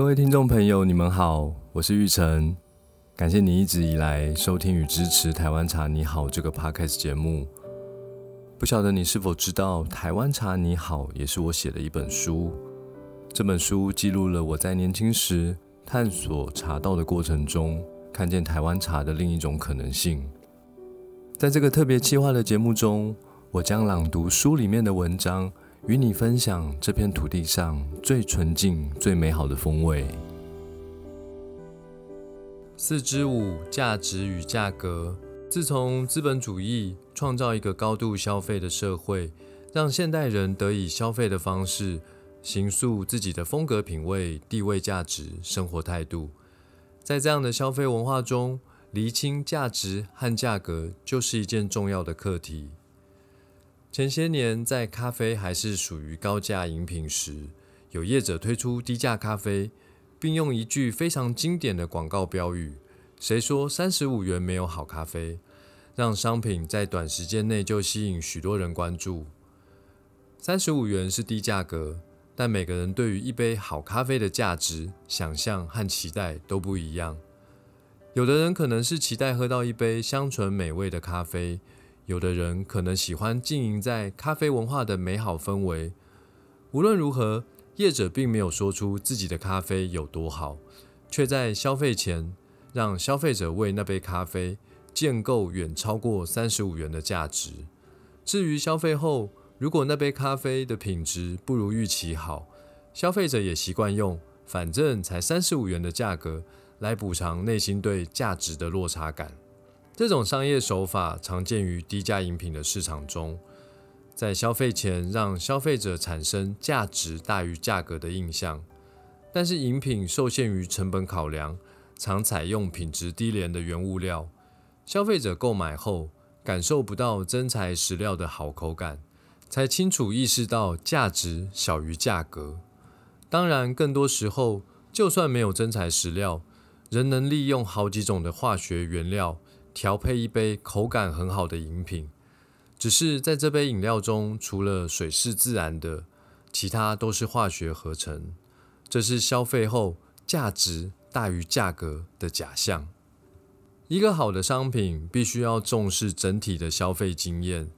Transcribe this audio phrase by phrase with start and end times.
[0.00, 2.56] 各位听众朋友，你们好，我是玉成，
[3.14, 7.46] 感谢你一直以来收听与支持《台湾茶你好》这个 podcast 节目。
[8.58, 12.50] 不晓得你是否知道，《台湾茶你好》也是我写的一本书。
[13.30, 15.54] 这本书记录了我在年轻时
[15.84, 20.26] 探索茶道的过程中，看见台湾茶的另一种可能性。
[21.36, 23.14] 在这个特别企划的节目中，
[23.50, 25.52] 我将朗读书里面的文章。
[25.86, 30.06] 与你分享这片土地上最纯净、最美好的风味。
[32.76, 35.16] 四之五：价值与价格。
[35.50, 39.32] 自从资本主义创造一个高度消费的社会，
[39.72, 42.00] 让现代人得以消费的方式，
[42.42, 46.30] 形塑自己的风格、品味、地位、价值、生活态度。
[47.02, 48.60] 在这样的消费文化中，
[48.92, 52.68] 厘清价值和价格就是一件重要的课题。
[53.92, 57.48] 前些年，在咖啡还是属于高价饮品时，
[57.90, 59.72] 有业者推出低价咖啡，
[60.20, 62.74] 并用一句非常经典的广告标语
[63.18, 65.40] ：“谁说三十五元没有好咖啡？”
[65.96, 69.26] 让商品在短时间内就吸引许多人关注。
[70.38, 71.98] 三十五元是低价格，
[72.36, 77.18] 但每个人对于一杯好咖啡的价值、想象和期待都不一样。
[78.14, 81.58] 有的人可能是期待喝到一杯香醇美味的咖啡。
[82.10, 85.92] 有的人可能喜欢经营在咖啡文化的美好氛围。
[86.72, 87.44] 无论如何，
[87.76, 90.58] 业者并没有说出自己的咖啡有多好，
[91.08, 92.34] 却在消费前
[92.72, 94.58] 让消费者为那杯咖啡
[94.92, 97.52] 建构远超过三十五元的价值。
[98.24, 102.48] 至于消费后，如果那杯咖啡的品质不如预期好，
[102.92, 106.42] 消费者也习惯用“反正才三十五元”的价格
[106.80, 109.32] 来补偿内心对价值的落差感。
[110.00, 113.38] 这种商业手法常见于低价饮品的市场中，
[114.14, 118.64] 在消费前让消费者产生价值大于价格的印象。
[119.30, 121.58] 但是饮品受限于成本考量，
[121.98, 124.26] 常采用品质低廉的原物料，
[124.86, 126.08] 消费者购买后
[126.42, 129.02] 感受不到真材实料的好口感，
[129.50, 132.58] 才清楚意识到价值小于价格。
[133.28, 136.40] 当然，更多时候，就算没有真材实料，
[136.88, 139.38] 仍能利用好几种的化学原料。
[139.80, 142.10] 调配一杯口感很好的饮品，
[142.78, 146.04] 只是在这杯饮料中，除了水是自然的，
[146.52, 148.34] 其他都是化学合成。
[148.90, 149.96] 这是消费后
[150.26, 152.88] 价值大于价格的假象。
[153.88, 157.70] 一个好的商品必须要重视整体的消费经验，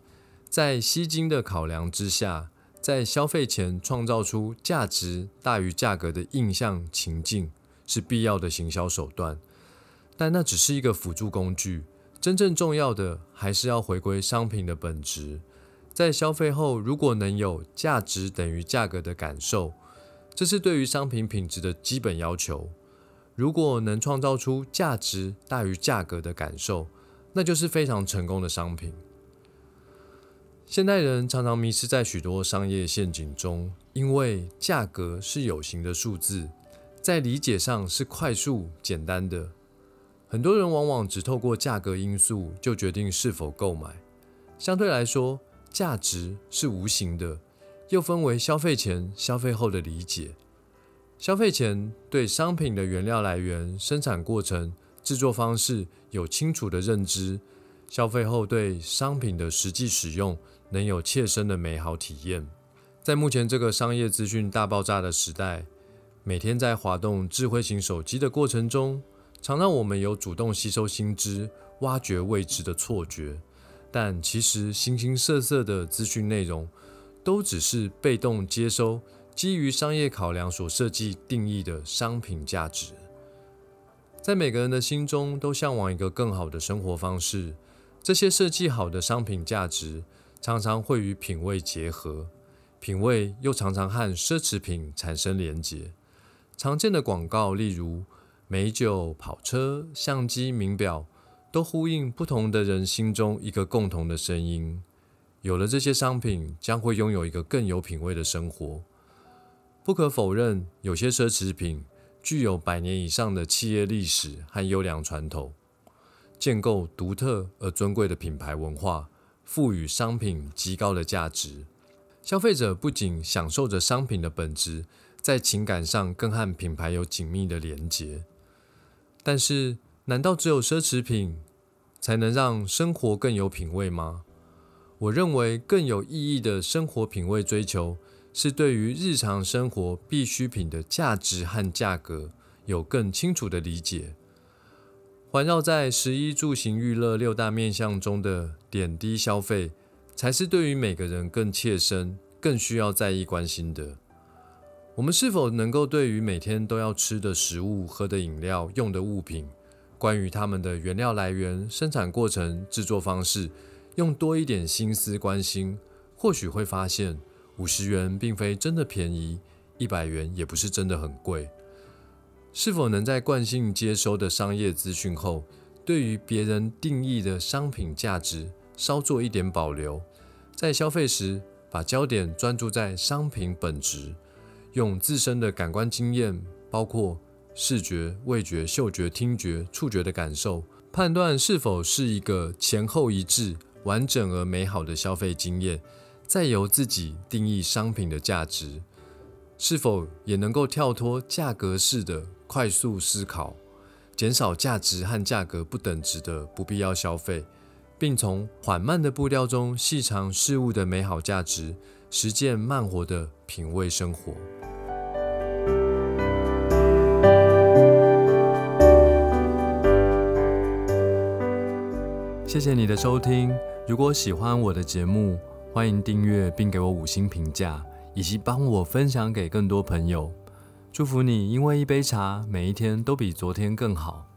[0.51, 7.53] 在吸睛的考量之下，在消费前创造出价值大于价格的印象情境，
[7.87, 9.39] 是必要的行销手段。
[10.17, 11.85] 但那只是一个辅助工具，
[12.23, 15.41] 真正重要的还是要回归商品的本质。
[15.93, 19.73] 在消费后，如果能有价值等于价格的感受，
[20.33, 22.71] 这是对于商品品质的基本要求。
[23.35, 26.87] 如果能创造出价值大于价格的感受，
[27.33, 28.95] 那就是非常成功的商品。
[30.65, 36.49] 现代人常常迷失在许多商业陷阱中，因为价格是有形的数字，
[37.01, 39.51] 在理解上是快速简单的。
[40.33, 43.95] 很多人往往只透过价格因素就决定是否购买。
[44.59, 45.39] 相对来说，
[45.71, 47.39] 价值是无形的，
[47.91, 50.31] 又分为消费前、消费后的理解。
[51.19, 54.73] 消费前对商品的原料来源、生产过程、
[55.05, 57.39] 制作方式有清楚的认知；
[57.87, 60.35] 消费后对商品的实际使用
[60.71, 62.49] 能有切身的美好体验。
[63.03, 65.67] 在目前这个商业资讯大爆炸的时代，
[66.25, 69.03] 每天在滑动智慧型手机的过程中。
[69.43, 73.41] 常让我们有主动吸收新知、挖掘未知的错觉，
[73.91, 76.69] 但其实形形色色的资讯内容，
[77.25, 79.01] 都只是被动接收
[79.35, 82.93] 基于商业考量所设计定义的商品价值。
[84.23, 87.57] 在每个人的心中，都向往一个更好的生活方式。
[88.01, 90.05] 这些设计好的商品价值，
[90.41, 92.29] 常常会与品味结合，
[92.79, 95.93] 品味又常常和奢侈品产生连结。
[96.57, 98.05] 常见的广告，例如。
[98.53, 101.07] 美酒、跑车、相机、名表，
[101.51, 104.83] 都呼应不同的人心中一个共同的声音。
[105.41, 108.83] 有了这些商品，将会拥有一个更有品味的生活。
[109.83, 111.87] 不可否认，有些奢侈品
[112.23, 115.55] 具有百年以上的企业历史和优良传统，
[116.39, 119.09] 建构独特而尊贵的品牌文化，
[119.47, 121.65] 赋予商品极高的价值。
[122.21, 124.85] 消费者不仅享受着商品的本质，
[125.23, 128.23] 在情感上更和品牌有紧密的连结。
[129.23, 131.37] 但是，难道只有奢侈品
[132.01, 134.25] 才能让生活更有品味吗？
[134.99, 137.97] 我认为更有意义的生活品味追求
[138.33, 142.33] 是对于日常生活必需品的价值和价格
[142.67, 144.15] 有更清楚的理解。
[145.31, 149.73] 环绕在食衣住行娱乐六大面向中的点滴消费，
[150.15, 153.99] 才是对于每个人更切身、更需要在意关心的。
[154.95, 159.49] 我们是否能够对于每天都要吃的食物、喝的饮料、用的物品，
[159.97, 163.51] 关于它们的原料来源、生产过程、制作方式，
[163.95, 165.79] 用多一点心思关心，
[166.15, 167.19] 或许会发现，
[167.57, 169.41] 五十元并非真的便宜，
[169.79, 171.49] 一百元也不是真的很贵。
[172.53, 175.43] 是否能在惯性接收的商业资讯后，
[175.87, 180.03] 对于别人定义的商品价值稍做一点保留，
[180.55, 181.41] 在消费时
[181.71, 184.15] 把焦点专注在商品本质？
[184.73, 186.41] 用自身的感官经验，
[186.71, 187.19] 包括
[187.55, 195.83] 视觉、味觉、嗅觉、听觉、触觉的感受，判断是否是一个前后一致、完整而美好的消费经验，
[196.27, 198.81] 再由自己定义商品的价值，
[199.59, 203.55] 是否也能够跳脱价格式的快速思考，
[204.17, 207.45] 减少价值和价格不等值的不必要消费，
[207.99, 211.77] 并从缓慢的步调中细尝事物的美好价值，
[212.15, 214.35] 实践慢活的品味生活。
[222.47, 223.51] 谢谢你的收听。
[223.89, 225.39] 如果喜欢我的节目，
[225.73, 227.83] 欢迎订阅并给我五星评价，
[228.15, 230.31] 以及帮我分享给更多朋友。
[230.93, 234.32] 祝福你，因为一杯茶，每一天都比昨天更好。